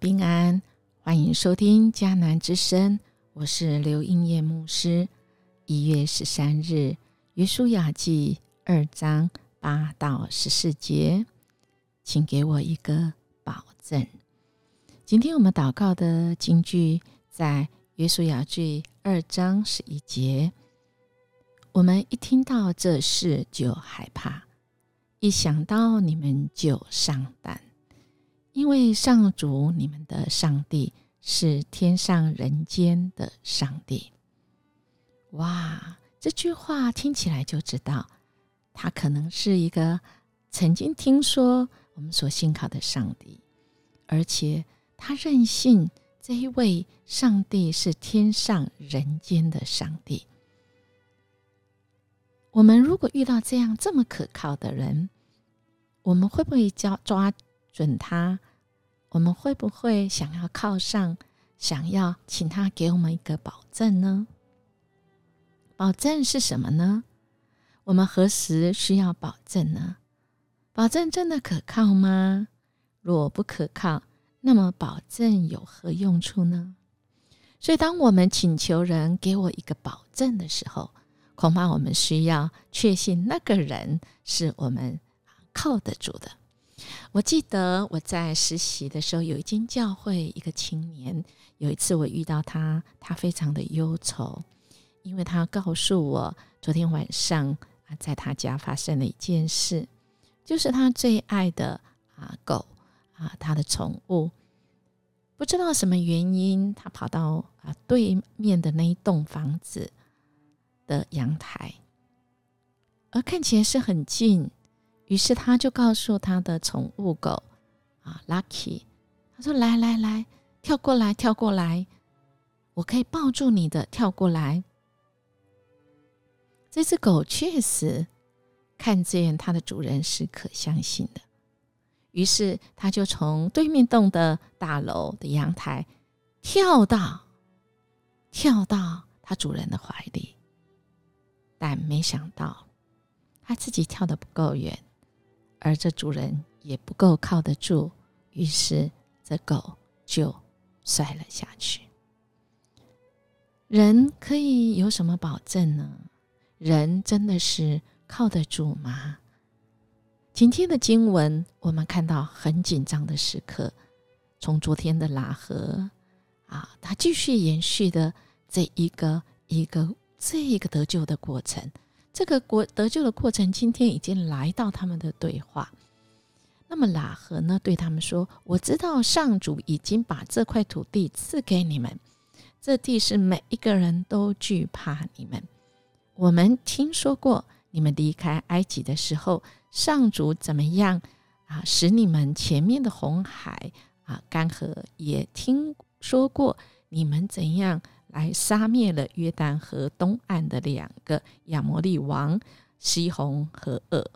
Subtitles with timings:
[0.00, 0.62] 平安，
[1.02, 2.98] 欢迎收听迦南之声，
[3.34, 5.06] 我是刘英叶牧师。
[5.66, 6.96] 一月十三日，
[7.34, 9.28] 约书亚记二章
[9.60, 11.26] 八到十四节，
[12.02, 13.12] 请给我一个
[13.44, 14.06] 保证。
[15.04, 20.50] 今天我们祷告的经句在约书亚记二章十一节。
[21.72, 24.44] 我们一听到这事就害怕，
[25.18, 27.60] 一想到你们就上当。
[28.52, 34.10] 因为上主你们的上帝是天上人间的上帝，
[35.30, 35.98] 哇！
[36.18, 38.08] 这句话听起来就知道，
[38.72, 40.00] 他可能是一个
[40.50, 43.40] 曾经听说我们所信靠的上帝，
[44.06, 44.64] 而且
[44.96, 45.88] 他任性
[46.20, 50.26] 这一位上帝是天上人间的上帝。
[52.50, 55.08] 我们如果遇到这样这么可靠的人，
[56.02, 57.32] 我们会不会抓抓？
[57.72, 58.40] 准他，
[59.10, 61.16] 我们会不会想要靠上？
[61.58, 64.26] 想要请他给我们一个保证呢？
[65.76, 67.04] 保证是什么呢？
[67.84, 69.96] 我们何时需要保证呢？
[70.72, 72.48] 保证真的可靠吗？
[73.02, 74.02] 若不可靠，
[74.40, 76.74] 那么保证有何用处呢？
[77.58, 80.94] 所以，当我们请求人给我一个保证的时候，
[81.34, 84.98] 恐怕我们需要确信那个人是我们
[85.52, 86.30] 靠得住的。
[87.12, 91.24] 我记得我在实习的时候，有一间教会一个青年。
[91.58, 94.42] 有一次我遇到他，他非常的忧愁，
[95.02, 97.50] 因为他告诉我，昨天晚上
[97.86, 99.86] 啊，在他家发生了一件事，
[100.42, 101.78] 就是他最爱的
[102.16, 102.64] 啊狗
[103.12, 104.30] 啊，他的宠物，
[105.36, 109.92] 不知道什么原因，他跑到啊对面的那一栋房子
[110.86, 111.74] 的阳台，
[113.10, 114.50] 而看起来是很近。
[115.10, 117.42] 于是他就告诉他的宠物狗
[118.02, 118.82] 啊，Lucky，
[119.36, 120.24] 他说：“来来来，
[120.62, 121.84] 跳过来，跳过来，
[122.74, 124.62] 我可以抱住你的，跳过来。”
[126.70, 128.06] 这只狗确实
[128.78, 131.20] 看见它的主人是可相信的，
[132.12, 135.84] 于是他就从对面栋的大楼的阳台
[136.40, 137.20] 跳到
[138.30, 140.36] 跳到他主人的怀里，
[141.58, 142.64] 但没想到
[143.42, 144.78] 他自己跳的不够远。
[145.60, 147.90] 而这主人也不够靠得住，
[148.32, 148.90] 于是
[149.22, 149.72] 这狗
[150.04, 150.34] 就
[150.84, 151.82] 摔了下去。
[153.68, 155.88] 人可以有什么保证呢？
[156.58, 159.18] 人真的是靠得住吗？
[160.32, 163.72] 今天的经文，我们看到很紧张的时刻。
[164.40, 165.90] 从昨天的拉合
[166.46, 168.12] 啊，他继续延续的
[168.48, 171.62] 这一个一个这一个得救的过程。
[172.12, 175.70] 这个国得救的过程，今天已经来到他们的对话。
[176.68, 181.98] 那么拉合呢，对他们说：“我知道上主已经把这块土地赐给你们，
[182.60, 185.42] 这地是每一个人都惧怕你们。
[186.14, 191.00] 我们听说过你们离开埃及的时候，上主怎么样
[191.46, 193.72] 啊，使你们前面的红海
[194.04, 196.56] 啊干涸；也听说过
[196.88, 197.80] 你们怎样。”
[198.12, 202.40] 来杀灭了约旦河东岸的两个亚摩利王
[202.78, 204.10] 西红和恶。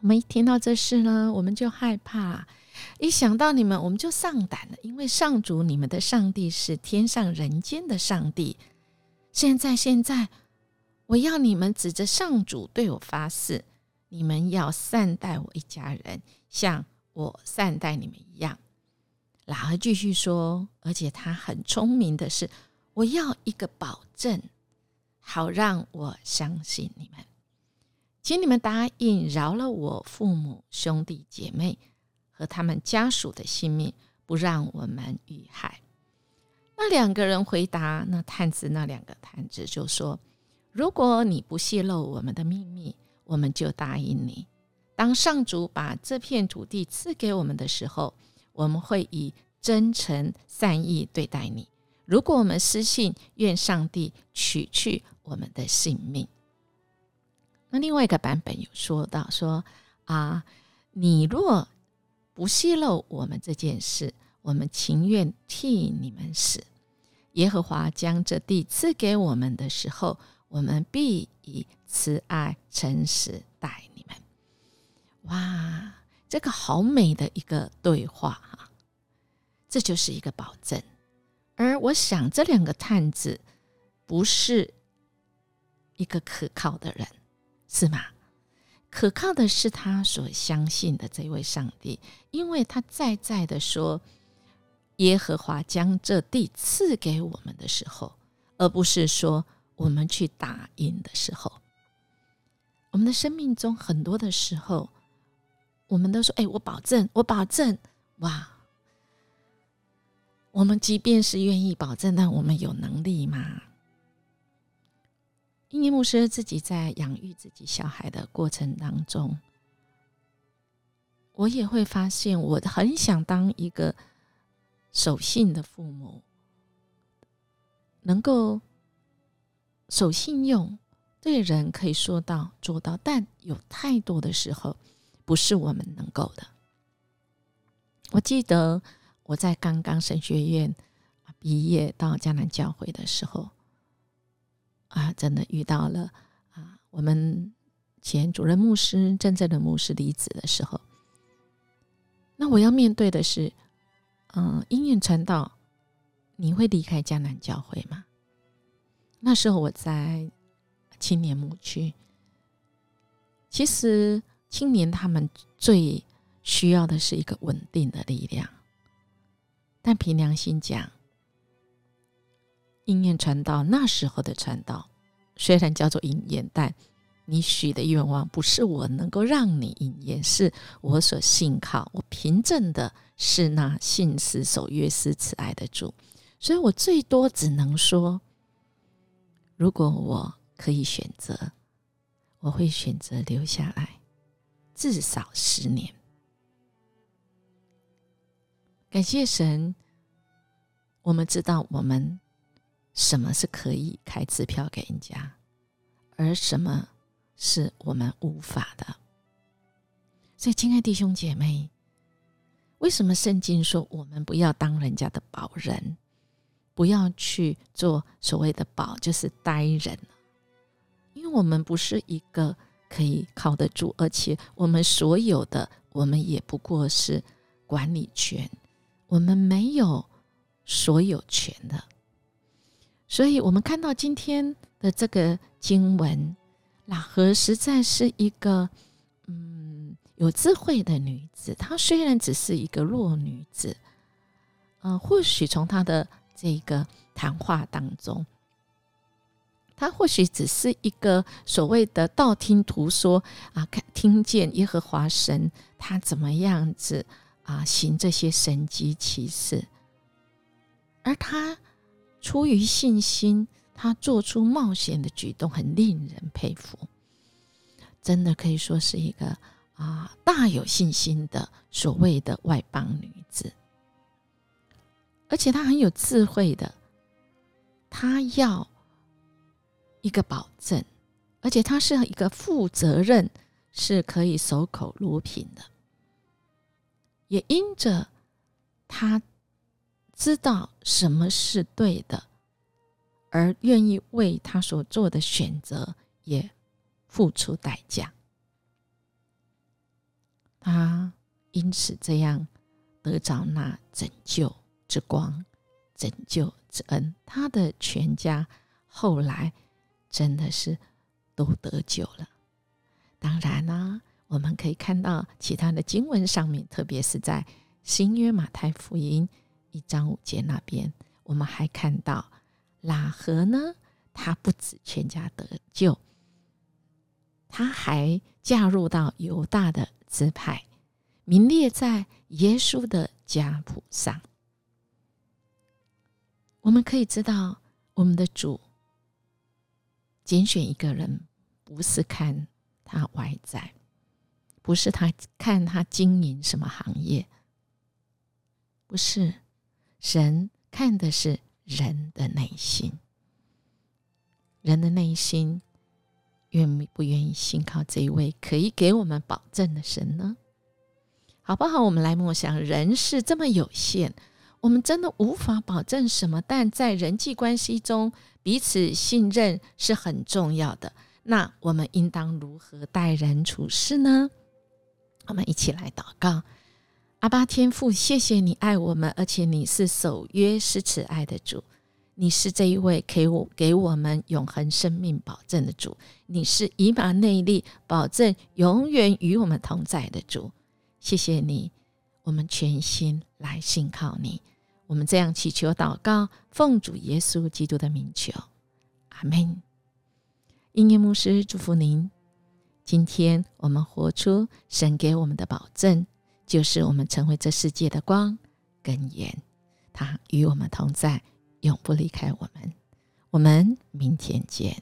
[0.00, 2.46] 我们一听到这事呢，我们就害怕；
[3.00, 4.76] 一想到你们，我们就上胆了。
[4.82, 8.56] 因为上主你们的上帝是天上人间的上帝。
[9.32, 10.28] 现在，现在，
[11.06, 13.64] 我要你们指着上主对我发誓：
[14.10, 18.58] 你们要善待我一家人，像我善待你们一样。
[19.46, 22.50] 然后继续说，而且他很聪明的是。
[22.94, 24.40] 我要一个保证，
[25.20, 27.22] 好让我相信你们，
[28.22, 31.78] 请你们答应饶了我父母兄弟姐妹
[32.30, 33.92] 和他们家属的性命，
[34.24, 35.82] 不让我们遇害。
[36.74, 40.18] 那两个人回答，那探子那两个探子就说
[40.72, 44.46] ：“如果你不泄露我们的秘密，我们就答应你。
[44.94, 48.14] 当上主把这片土地赐给我们的时候，
[48.54, 51.68] 我们会以真诚善意对待你。”
[52.04, 56.28] 如果我们失信，愿上帝取去我们的性命。
[57.70, 59.64] 那另外一个版本有说到说
[60.04, 60.44] 啊，
[60.92, 61.66] 你若
[62.32, 66.62] 不泄露我们这件事，我们情愿替你们死。
[67.32, 70.18] 耶和华将这地赐给我们的时候，
[70.48, 74.16] 我们必以慈爱诚实待你们。
[75.22, 75.94] 哇，
[76.28, 78.70] 这个好美的一个对话哈，
[79.76, 80.82] 这就是一个保证。
[81.54, 83.38] 而我想，这两个探子
[84.06, 84.72] 不是
[85.96, 87.06] 一个可靠的人，
[87.68, 88.06] 是吗？
[88.88, 92.00] 可靠的是他所相信的这位上帝，
[92.30, 94.00] 因为他在在的说：
[94.96, 98.14] 耶和华将这地赐给我们的时候，
[98.56, 99.44] 而不是说
[99.74, 101.52] 我们去打印的时候。
[102.92, 104.88] 我们的生命中很多的时候，
[105.86, 107.76] 我们都说：“哎，我保证，我保证。”
[108.20, 108.55] 哇！
[110.56, 113.60] 我们即便是愿意保证，但我们有能力吗？
[115.68, 119.38] 英尼牧师自己在养育自己小孩的过程当中，
[121.32, 123.94] 我也会发现，我很想当一个
[124.94, 126.22] 守信的父母，
[128.00, 128.62] 能够
[129.90, 130.78] 守信用。
[131.20, 134.74] 对人可以说到做到，但有太多的时候
[135.26, 136.46] 不是我们能够的。
[138.12, 138.80] 我记得
[139.26, 140.74] 我在刚刚神学院
[141.38, 143.50] 毕业到迦南教会的时候，
[144.88, 146.10] 啊，真的遇到了
[146.52, 147.52] 啊，我们
[148.00, 150.80] 前主任牧师、真正的牧师离子的时候，
[152.36, 153.52] 那我要面对的是，
[154.34, 155.52] 嗯，音乐传道，
[156.36, 158.04] 你会离开迦南教会吗？
[159.20, 160.30] 那时候我在。
[160.98, 161.92] 青年牧区，
[163.50, 166.02] 其实青年他们最
[166.42, 168.48] 需要的是一个稳定的力量。
[169.86, 170.90] 但凭良心讲，
[172.86, 174.90] 应验传道那时候的传道，
[175.36, 176.74] 虽然叫做应验，但
[177.24, 185.94] 你许的愿望不是我能够让你应验，是我所信靠、我凭证的是那信实守约施慈爱的主。
[186.40, 188.20] 所以我最多只能说，
[189.56, 190.34] 如果我。
[190.58, 191.52] 可以选择，
[192.38, 194.00] 我会选择留下来，
[194.74, 195.94] 至少十年。
[198.96, 199.74] 感谢神，
[201.02, 202.18] 我们知道我们
[202.94, 205.34] 什么是可以开支票给人家，
[206.16, 206.88] 而什么
[207.36, 208.86] 是我们无法的。
[210.38, 211.68] 所以，亲爱弟兄姐妹，
[212.78, 215.98] 为什么圣经说我们不要当人家的保人，
[216.72, 219.94] 不要去做所谓的保，就是呆人？
[221.12, 222.56] 因为我们不是一个
[222.88, 227.22] 可以靠得住，而且我们所有的，我们也不过是
[227.66, 228.50] 管理权，
[229.08, 230.04] 我们没有
[230.64, 231.82] 所有权的。
[233.08, 236.36] 所以，我们看到今天的这个经文，
[236.86, 238.68] 拉何实在是一个
[239.26, 241.54] 嗯有智慧的女子。
[241.54, 243.76] 她虽然只是一个弱女子，
[244.82, 248.24] 嗯，或许从她的这个谈话当中。
[249.78, 253.22] 他或许只是一个所谓的道听途说
[253.52, 257.04] 啊，看听见耶和华神他怎么样子
[257.46, 259.66] 啊行这些神迹奇事，
[261.02, 261.56] 而他
[262.20, 266.78] 出于信心，他做出冒险的举动，很令人佩服。
[268.02, 269.34] 真的可以说是一个
[269.74, 273.50] 啊大有信心的所谓的外邦女子，
[275.28, 276.74] 而且她很有智慧的，
[277.88, 278.68] 她要。
[280.02, 280.84] 一个保证，
[281.40, 283.28] 而且他是一个负责任，
[283.72, 285.62] 是可以守口如瓶的。
[287.28, 288.08] 也因着
[288.88, 289.22] 他
[290.14, 292.24] 知道什么是对的，
[293.30, 296.50] 而愿意为他所做的选择也
[297.06, 298.12] 付出代价。
[300.60, 301.12] 他
[301.52, 302.46] 因此这样
[303.02, 304.54] 得着那拯救
[304.88, 305.44] 之光、
[305.94, 307.14] 拯救之恩。
[307.24, 308.46] 他的全家
[308.86, 309.52] 后来。
[310.08, 310.78] 真的是
[311.34, 312.26] 都得救了。
[313.18, 317.46] 当然啦，我们可以看到其他的经文上面，特别是在
[317.82, 319.28] 新约马太福音
[319.70, 320.92] 一章五节那边，
[321.22, 322.30] 我们还看到
[322.80, 323.74] 拉合呢，
[324.12, 325.98] 他不止全家得救，
[327.48, 330.64] 他还嫁入到犹大的支派，
[331.24, 334.20] 名列在耶稣的家谱上。
[336.62, 337.60] 我们可以知道，
[337.94, 338.60] 我们的主。
[340.24, 341.20] 拣选一个人，
[341.62, 342.48] 不是看
[342.84, 343.72] 他外在，
[344.66, 347.24] 不是他看他经营什么行业，
[348.88, 349.32] 不是
[350.00, 352.92] 神看的是人的内心，
[354.62, 355.62] 人的内心
[356.50, 360.36] 愿不愿意信靠这一位可以给我们保证的神呢？
[361.42, 361.84] 好不好？
[361.84, 364.12] 我们来默想，人是这么有限。
[364.60, 370.92] 我们真的无法保证什么，但在人际关系中，彼此信任是很重要的。
[371.22, 374.28] 那我们应当如何待人处事呢？
[375.26, 376.42] 我们一起来祷告：
[377.20, 381.62] 阿巴天父，谢谢你爱我们，而且你是守约施慈爱的主，
[382.14, 390.50] 你是这一位给我给我们永恒生命保证的主，你是以马内利，保证永远与我们同在的主。
[391.00, 391.70] 谢谢你。
[392.22, 394.42] 我们全心来信靠你，
[394.88, 398.32] 我们这样祈求祷告，奉主耶稣基督的名求，
[399.10, 399.62] 阿门。
[400.72, 402.10] 音乐牧师祝福您。
[402.86, 406.06] 今天我们活出神给我们的保证，
[406.46, 408.38] 就是我们成为这世界的光
[408.80, 409.42] 跟盐，
[409.92, 411.20] 他与我们同在，
[411.62, 412.72] 永不离开我们。
[413.30, 414.80] 我们明天见。